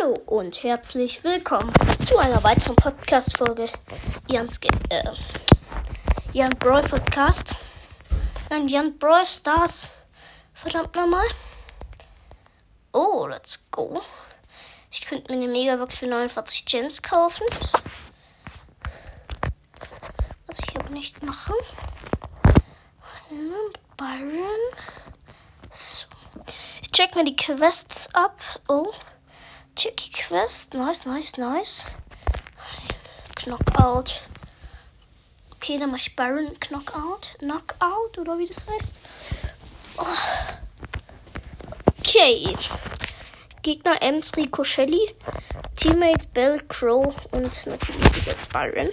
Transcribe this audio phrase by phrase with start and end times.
[0.00, 3.68] Hallo und herzlich willkommen zu einer weiteren Podcast-Folge
[4.28, 4.60] Jans
[4.90, 5.02] äh,
[6.32, 7.54] Jan Brawl Podcast.
[8.50, 9.96] Nein, Jan Brawl Stars.
[10.54, 11.26] Verdammt nochmal.
[12.92, 14.02] Oh, let's go.
[14.90, 17.46] Ich könnte mir eine Megabox für 49 Gems kaufen.
[20.46, 21.54] Was ich aber nicht mache.
[23.96, 24.60] Byron.
[25.72, 26.06] So.
[26.82, 28.38] Ich check mir die Quests ab.
[28.68, 28.92] Oh.
[29.78, 30.74] Chicky Quest.
[30.74, 31.92] Nice, nice, nice.
[33.36, 34.22] Knockout.
[35.54, 37.36] Okay, dann mache ich Byron Knockout.
[37.38, 38.98] Knockout oder wie das heißt.
[42.00, 42.56] Okay.
[43.62, 45.14] Gegner Ems, Rico Shelly.
[45.76, 48.90] Teammate Bell Crow und natürlich jetzt Byron.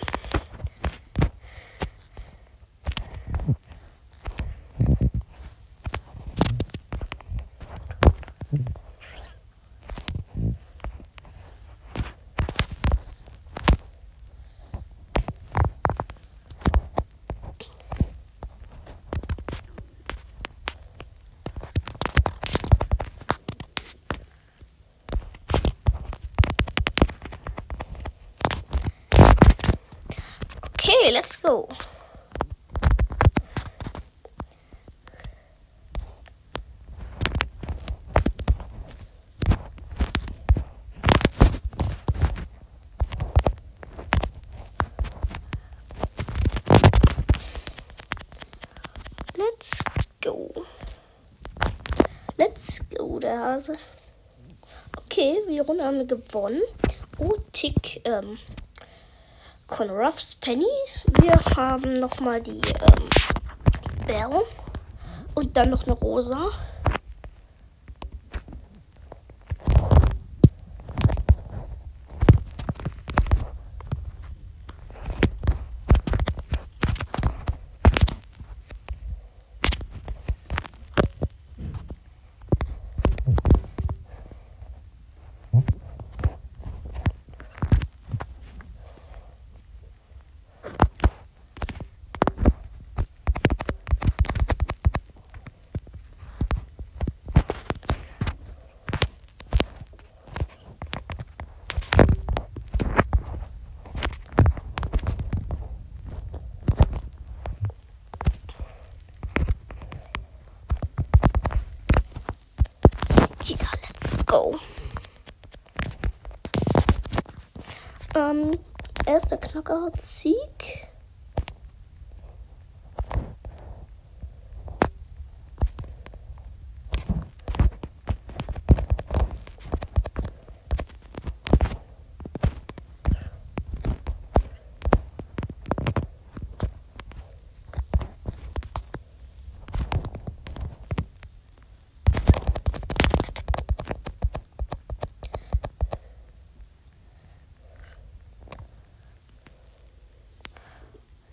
[30.87, 31.67] Okay, let's go.
[49.35, 49.71] Let's
[50.21, 50.53] go.
[52.37, 52.79] Let's
[53.55, 53.77] go, der Hase.
[54.97, 56.61] Okay, wir Runde haben wir gewonnen.
[57.51, 58.37] Tick, ähm,
[59.67, 60.65] von Ruffs Penny.
[61.21, 63.09] Wir haben nochmal die ähm,
[64.05, 64.43] Bell
[65.33, 66.51] und dann noch eine Rosa.
[113.47, 113.57] Ja,
[113.87, 114.57] let's go.
[118.15, 118.57] Ähm,
[119.05, 120.87] erster Knockout-Sieg.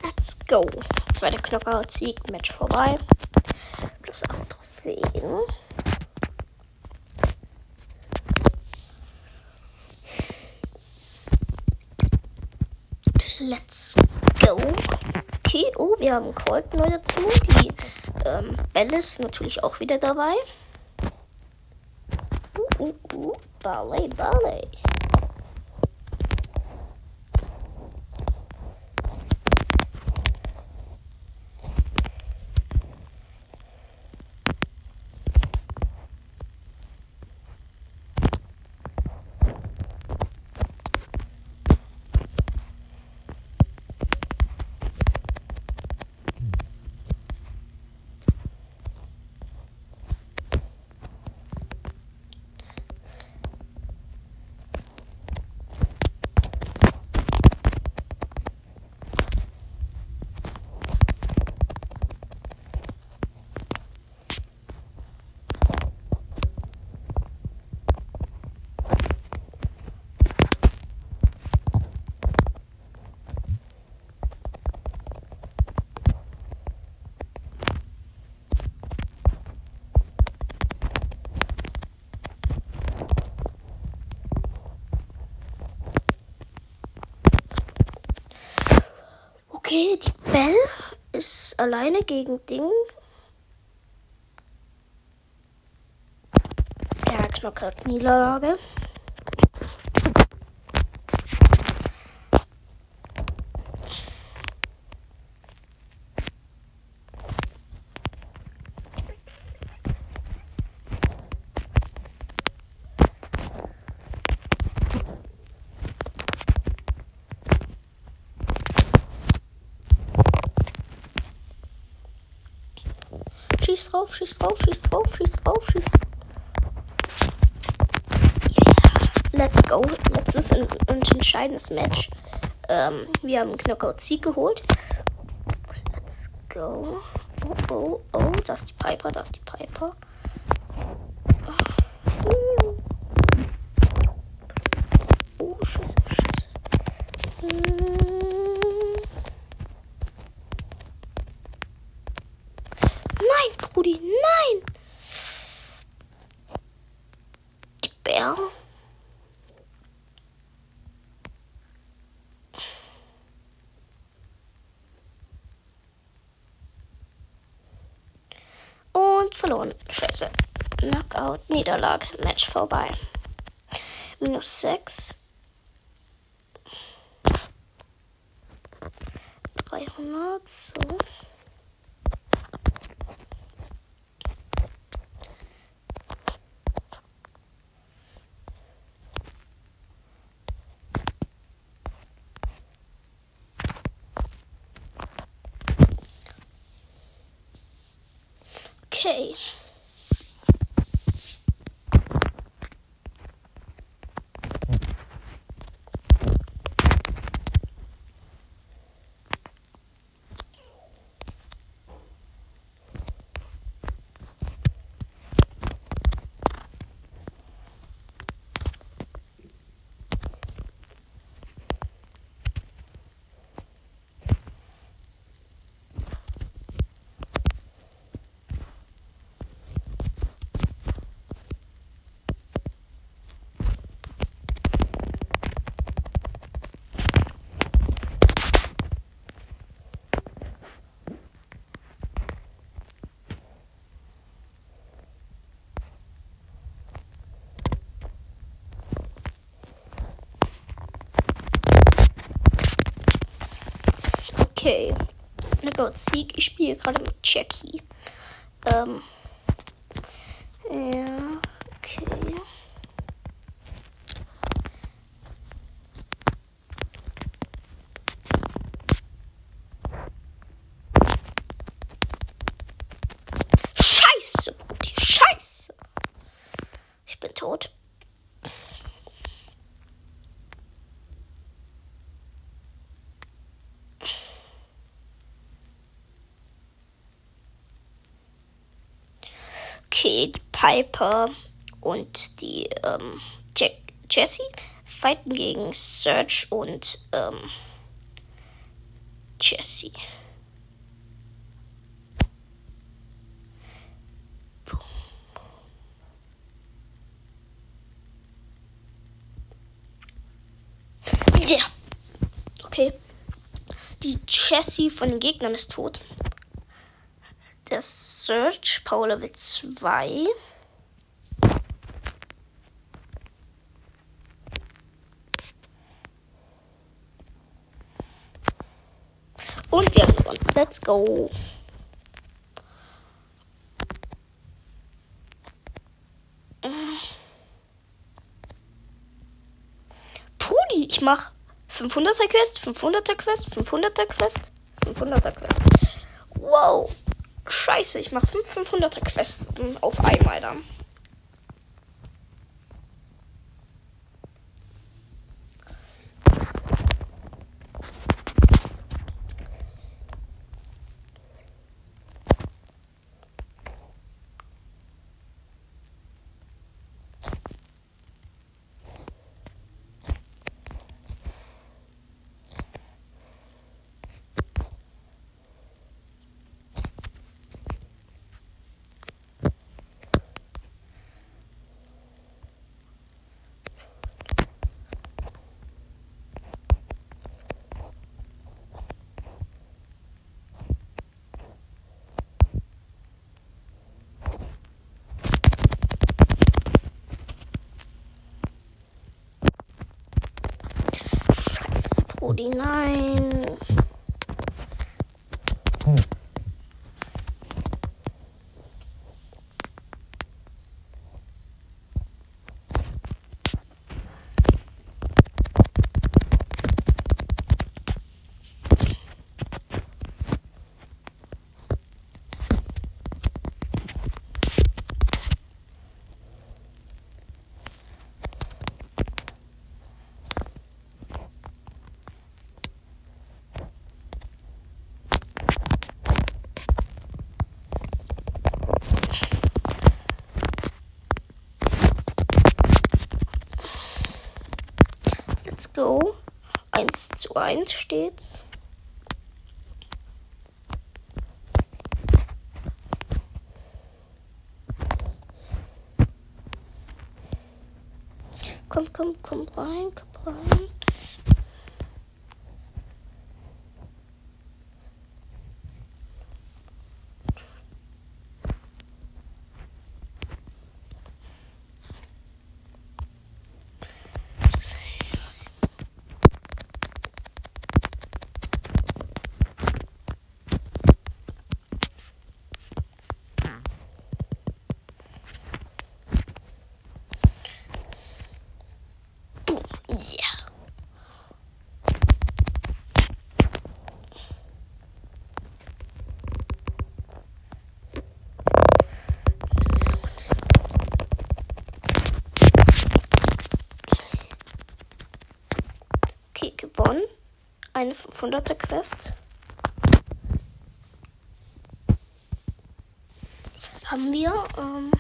[0.04, 0.64] Let's go.
[1.22, 2.98] Zweiter Knockout-Sieg, Match vorbei.
[4.02, 5.40] Plus 8 Trophäen.
[13.38, 13.94] Let's
[14.44, 14.56] go.
[15.46, 17.20] Okay, oh, wir haben Colt neu dazu.
[17.60, 17.70] Die
[18.24, 20.34] ähm, Belle ist natürlich auch wieder dabei.
[22.58, 23.32] Uh, uh, uh.
[23.62, 24.68] Ballet, Ballet.
[89.72, 90.54] Okay, die Bell
[91.12, 92.70] ist alleine gegen Ding.
[97.08, 98.58] Ja, Knockout Niederlage.
[123.72, 126.00] Schieß drauf, schieß drauf, schieß drauf, schieß drauf, schieß drauf.
[128.50, 128.74] Yeah,
[129.32, 129.80] let's go.
[130.14, 132.10] Letztes und entscheidendes Match.
[132.68, 134.62] Ähm, wir haben Knockout-Sieg geholt.
[135.94, 137.00] Let's go.
[137.46, 139.96] Oh, oh, oh, das ist die Piper, das ist die Piper.
[145.38, 146.42] Oh, scheiße, scheiße.
[153.22, 154.62] Nein, Brudi, nein!
[157.84, 158.36] Die Bär.
[168.92, 169.74] Und verloren.
[169.88, 170.10] Scheiße.
[170.82, 172.90] Knockout, Niederlage, Match vorbei.
[174.20, 175.14] Minus 6.
[179.68, 180.72] 300, so.
[198.86, 199.34] Okay.
[254.62, 254.94] Okay.
[255.60, 256.38] Knockout Sieg.
[256.38, 257.82] Ich spiele gerade mit Jackie.
[258.66, 259.02] Ähm.
[260.70, 261.40] Ja,
[261.78, 262.36] okay.
[273.74, 275.74] Scheiße, Brudi, scheiße.
[277.06, 277.68] Ich bin tot.
[289.92, 291.30] Die Piper
[291.80, 293.20] und die ähm,
[293.56, 293.72] Jack
[294.10, 294.42] Jessie
[294.86, 297.38] fighten gegen Serge und ähm,
[299.40, 299.92] Jessie.
[312.72, 312.90] Okay.
[314.02, 316.00] Die Jessie von den Gegnern ist tot.
[317.68, 317.82] Der
[318.24, 320.26] Search, Power Level 2.
[329.70, 330.38] Und wir haben gewonnen.
[330.54, 331.32] Let's go.
[340.38, 341.32] Pudi, ich mach
[341.68, 344.52] 500er Quest, 500er Quest, 500er Quest,
[344.86, 345.60] 500er Quest.
[346.36, 346.88] Wow.
[347.46, 349.48] Scheiße, ich mach 5 500er Quests
[349.80, 350.64] auf einmal dann.
[402.34, 403.41] 49.
[447.32, 448.42] zu 1 steht's.
[458.68, 460.71] Komm, komm, komm rein, komm rein.
[506.82, 507.02] Gewonnen.
[507.72, 509.12] Eine 500er Quest.
[513.84, 514.32] Haben wir.
[514.58, 514.90] Ähm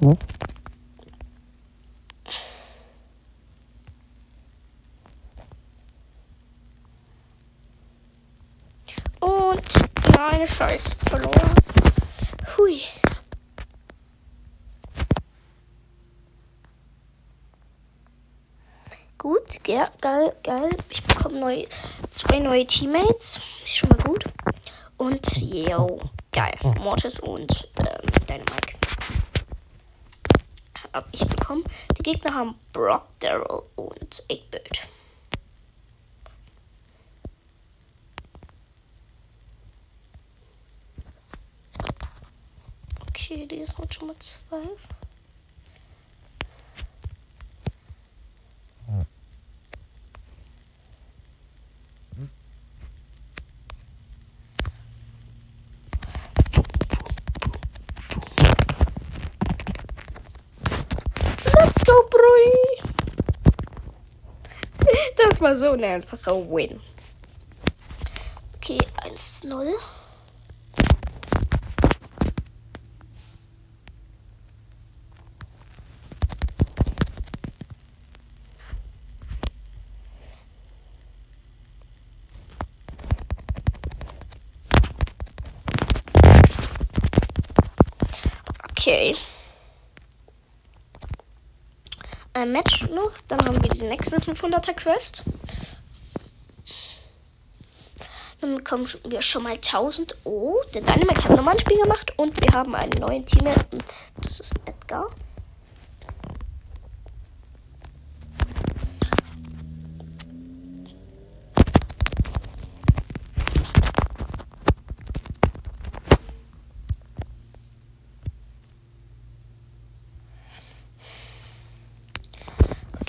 [0.00, 0.16] Ne?
[9.20, 11.54] Und nein, Scheiß verloren.
[12.56, 12.82] Hui.
[19.16, 20.70] Gut, geil, geil, geil.
[20.90, 21.66] Ich bekomme neu,
[22.10, 23.40] zwei neue Teammates.
[23.64, 24.24] Ist schon mal gut.
[24.96, 26.00] Und yo,
[26.32, 26.56] geil.
[26.80, 28.74] Mortis und ähm, Dynamite
[30.92, 31.64] habe ich bekommen.
[31.96, 34.80] Die Gegner haben Brock, Daryl und 8-Bit.
[43.30, 44.68] Okay, die ist schon mal 12.
[65.16, 66.80] Das war so ein einfacher Win.
[68.56, 69.76] Okay, 1-0.
[88.90, 89.14] Okay.
[92.32, 95.22] Ein Match noch, dann haben wir die nächste 500er Quest.
[98.40, 100.16] Dann bekommen wir schon mal 1000.
[100.24, 103.84] Oh, der Dynamic hat nochmal ein Spiel gemacht und wir haben einen neuen Teammate und
[104.22, 105.08] das ist Edgar.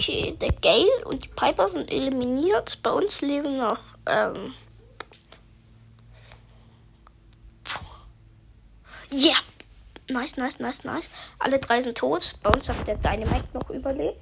[0.02, 2.80] Okay, der Gale und die Piper sind eliminiert.
[2.84, 3.80] Bei uns leben noch.
[4.06, 4.54] Ähm
[9.12, 9.32] ja!
[9.32, 9.38] Yeah.
[10.10, 11.10] Nice, nice, nice, nice.
[11.40, 12.36] Alle drei sind tot.
[12.44, 14.22] Bei uns hat der Dynamite noch überlebt.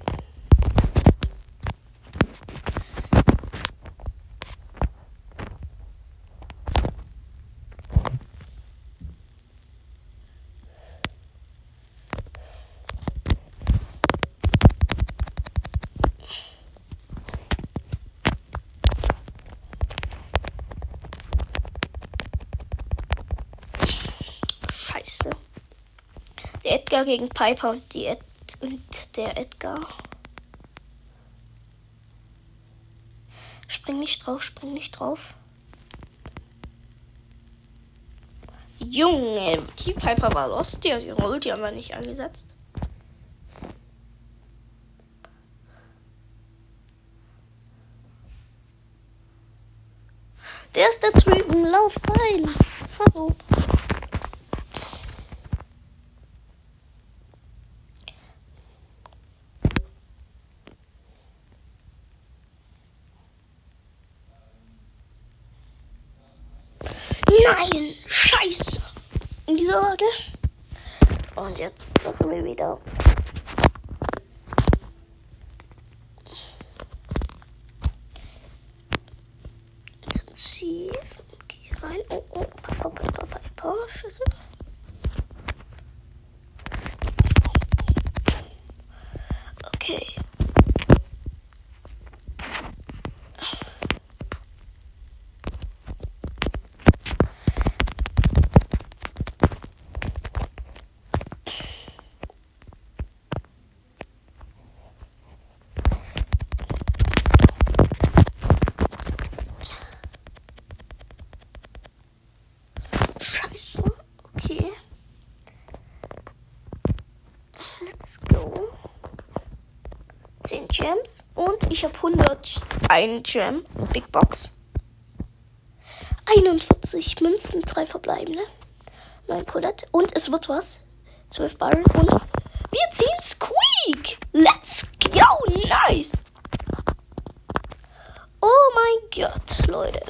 [26.62, 28.20] Der Edgar gegen Piper und, die Ed
[28.60, 29.86] und der Edgar.
[33.68, 35.34] Spring nicht drauf, spring nicht drauf.
[38.78, 40.84] Junge, die Piper war lost.
[40.84, 42.46] Die hat ihre Ulti aber nicht angesetzt.
[50.74, 51.66] Der ist da drüben.
[51.66, 52.48] Lauf rein.
[52.98, 53.34] Hallo.
[67.60, 68.80] Nein, scheiße.
[69.46, 70.04] Niederlage.
[71.36, 72.78] Und jetzt dürfen wir wieder.
[80.06, 80.90] Intensiv.
[81.48, 82.00] Geh rein.
[82.08, 84.24] Oh, oh, Papa, Papa, Papa, Schüsse.
[89.66, 90.06] Okay.
[113.22, 113.82] Scheiße.
[114.34, 114.72] Okay.
[117.84, 118.68] Let's go.
[120.42, 121.24] 10 Gems.
[121.34, 123.64] Und ich habe 101 Gem.
[123.92, 124.48] Big Box.
[126.26, 128.42] 41 Münzen, 3 verbleibende.
[129.28, 129.86] 9 Colette.
[129.92, 130.80] Und es wird was.
[131.30, 131.84] 12 Byron.
[131.84, 134.18] Und wir ziehen Squeak.
[134.32, 135.68] Let's go.
[135.88, 136.12] Nice.
[138.40, 140.02] Oh mein Gott, Leute.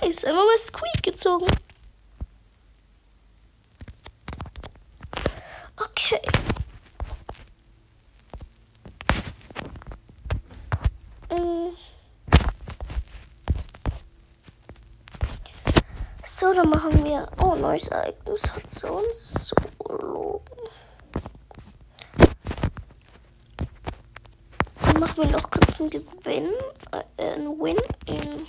[0.00, 0.22] Nice.
[0.22, 1.46] Immer mal Squeak gezogen.
[5.76, 6.20] Okay.
[16.54, 17.26] So, dann machen wir.
[17.42, 20.40] Oh, neues Ereignis hat sie uns Solo.
[24.82, 26.52] Dann machen wir noch kurz einen Gewinn.
[26.92, 28.46] Äh, einen Win in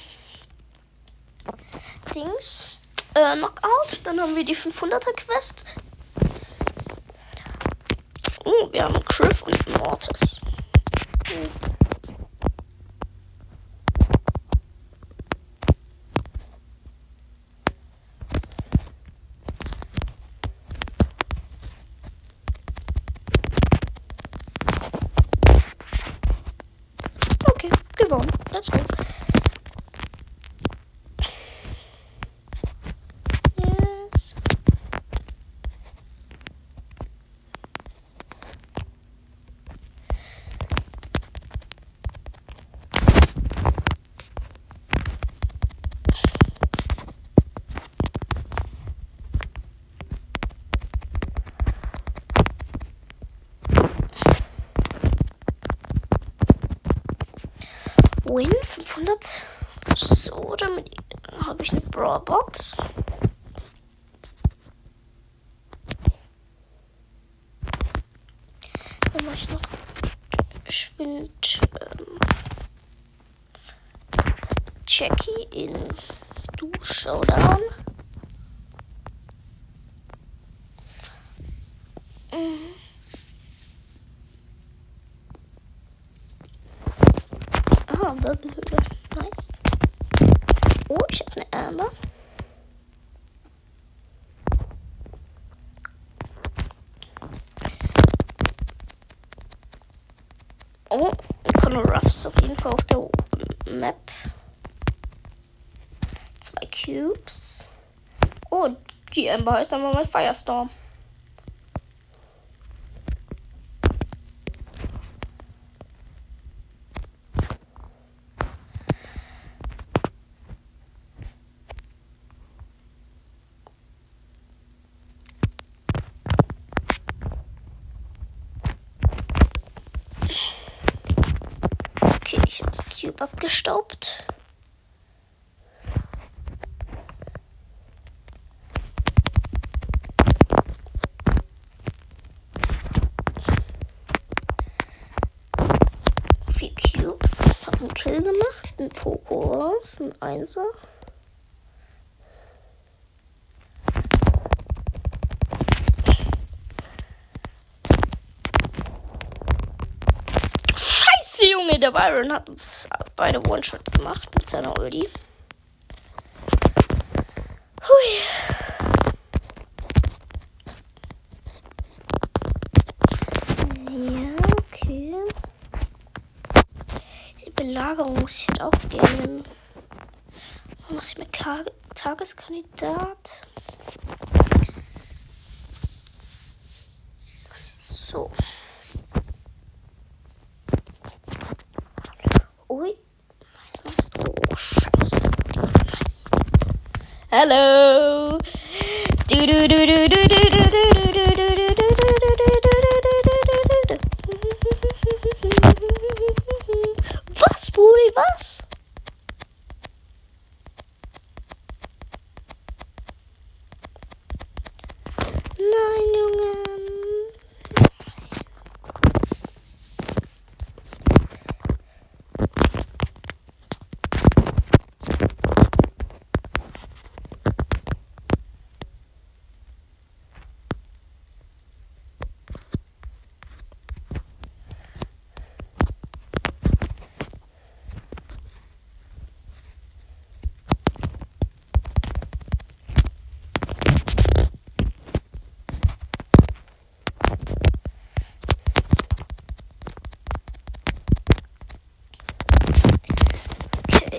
[2.13, 2.68] Dings.
[3.15, 4.02] Äh, Knockout.
[4.04, 5.65] Dann haben wir die 500er Quest.
[8.44, 10.39] Oh, wir haben Criff und Mortis.
[11.28, 11.50] Hm.
[27.48, 28.28] Okay, gewonnen.
[28.52, 28.80] Let's go.
[33.58, 34.34] Yes.
[58.28, 59.41] Win 500.
[59.96, 60.89] So, damit
[61.46, 61.82] habe ich eine
[62.56, 62.76] Brawlbox.
[69.13, 69.62] Dann mache ich noch
[70.63, 72.20] geschwind ähm,
[74.88, 75.74] Jackie in
[76.58, 77.60] Du Showdown.
[82.32, 82.76] Mhm.
[87.88, 88.78] Ah, Wirbelhöhle.
[89.15, 89.52] Nice.
[90.89, 91.91] Oh, ich habe eine Amber.
[100.89, 101.12] Oh,
[101.75, 104.09] Conor Ruffs auf jeden Fall auf der Map.
[106.39, 107.67] Zwei Cubes.
[108.49, 108.69] Oh,
[109.13, 110.69] die Amber heißt aber mal Firestorm.
[133.65, 134.23] verstaubt.
[146.58, 147.39] Vier Cubes.
[147.65, 148.73] Hab einen Kill gemacht.
[148.78, 149.99] Ein Poko raus.
[149.99, 150.65] Ein Einser.
[161.51, 165.10] Junge, der Byron hat uns beide One-Shot gemacht mit seiner Ulti.
[167.88, 168.21] Hui.
[173.91, 175.15] Ja, okay.
[177.45, 179.43] Die Belagerung muss ich halt auch gerne.
[180.89, 183.44] Mache ich mir Ka Tageskandidat.
[197.47, 198.39] Hello.
[199.27, 200.55] Do do do do do do.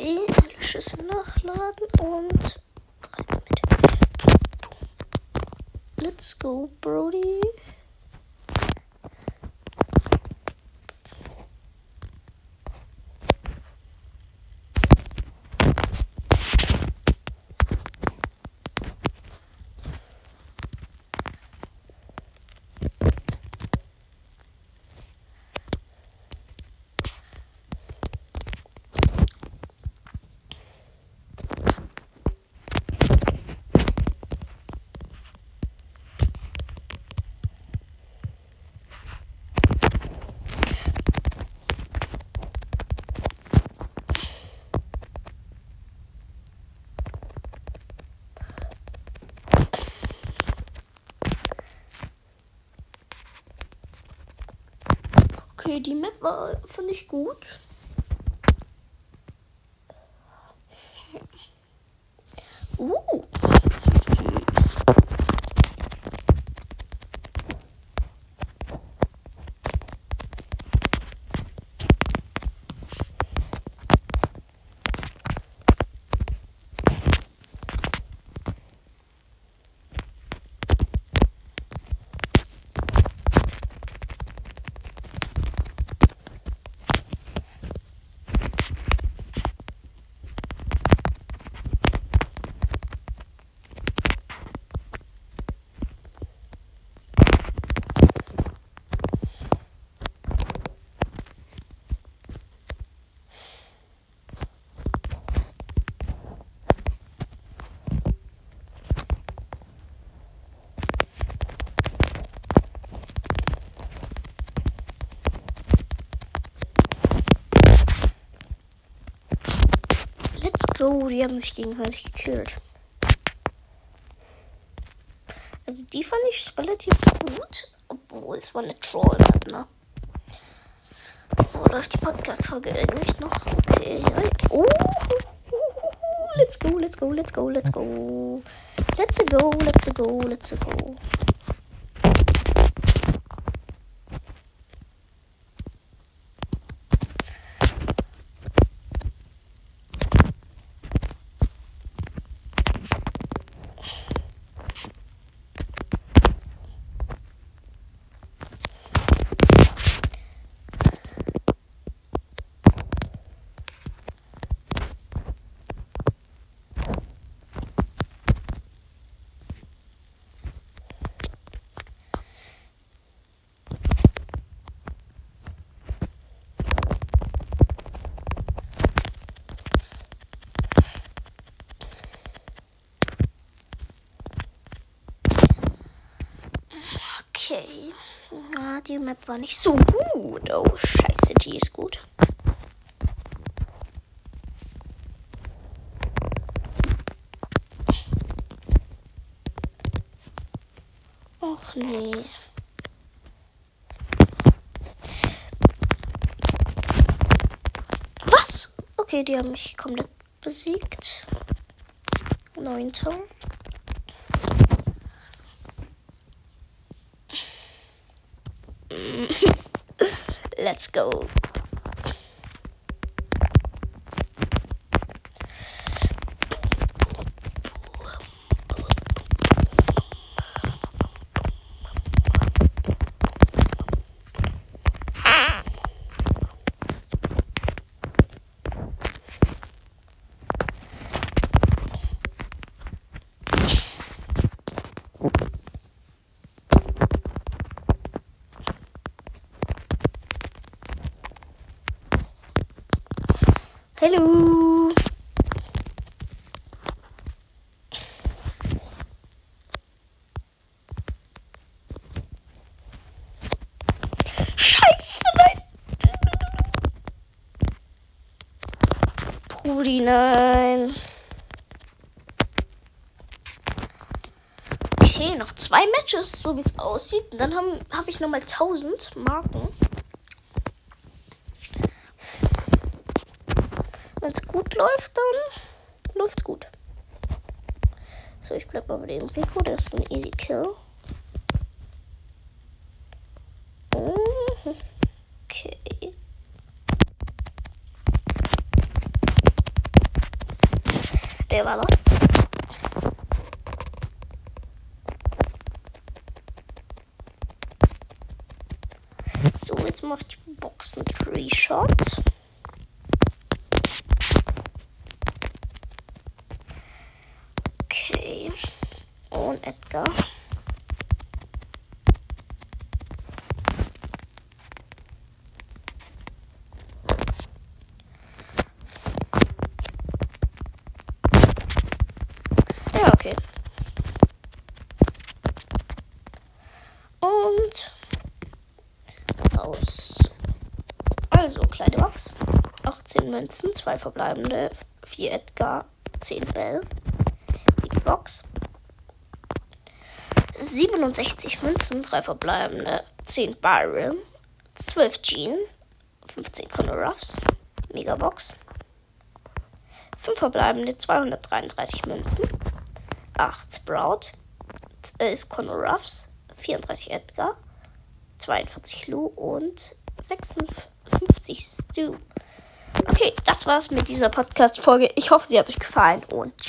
[0.08, 2.60] Alle Schüsse nachladen und
[3.02, 3.60] rein damit.
[5.96, 7.40] Let's go, Brody.
[55.66, 57.44] Okay, die Map war, fand ich gut.
[62.78, 63.06] Uh.
[120.78, 121.08] Let's go.
[121.08, 122.50] Die haben sich gegenseitig gekillt.
[125.66, 127.68] Also die fand ich relativ gut.
[127.88, 129.16] Obwohl es war eine troll
[129.50, 129.66] ne?
[131.52, 133.46] Wo läuft die Podcast-Folge eigentlich noch?
[133.46, 134.02] Okay.
[134.50, 134.66] Oh.
[136.36, 138.42] Let's go, let's go, let's go, let's go.
[138.98, 140.96] Let's go, let's go, let's go.
[187.48, 187.92] Okay.
[188.56, 190.50] Ja, die Map war nicht so gut.
[190.50, 192.06] Oh, scheiße, die ist gut.
[201.40, 202.24] Och nee.
[209.08, 210.08] Okay, die haben mich komplett
[210.40, 211.26] besiegt.
[212.56, 213.16] Neunter.
[220.58, 221.28] Let's go.
[269.66, 270.94] Brudi, nein.
[275.02, 277.32] Okay, noch zwei Matches, so wie es aussieht.
[277.32, 279.68] Und dann habe hab ich nochmal 1000 Marken.
[284.20, 286.68] Wenn es gut läuft, dann läuft's gut.
[288.40, 289.62] So, ich bleib mal bei dem Rico.
[289.64, 290.76] Das ist ein Easy Kill.
[293.96, 294.74] Mhm.
[295.44, 296.14] Okay.
[301.56, 302.04] Der war lost.
[309.64, 311.90] So, jetzt macht die Box einen Tree Shot.
[317.84, 318.52] Okay.
[319.30, 320.04] Und Edgar.
[332.94, 333.36] Ja, okay.
[337.20, 337.92] Und
[339.58, 340.16] aus.
[341.30, 342.34] Also, kleine Box.
[343.36, 344.70] 18 Münzen, 2 verbleibende,
[345.04, 345.84] 4 Edgar,
[346.20, 346.80] 10 Bell.
[347.82, 348.44] Big Box.
[350.58, 354.16] 67 Münzen, 3 verbleibende, 10 Byron,
[354.74, 355.58] 12 Jean,
[356.28, 357.36] 15 Conor Ruffs,
[357.92, 358.56] Megabox.
[360.16, 362.48] 5 verbleibende, 233 Münzen,
[363.36, 364.32] 8 Sprout,
[365.02, 367.56] 12 Conor Ruffs, 34 Edgar,
[368.38, 372.16] 42 Lou und 56 Stu.
[373.08, 375.08] Okay, das war's mit dieser Podcast-Folge.
[375.14, 376.64] Ich hoffe, sie hat euch gefallen und tschüss.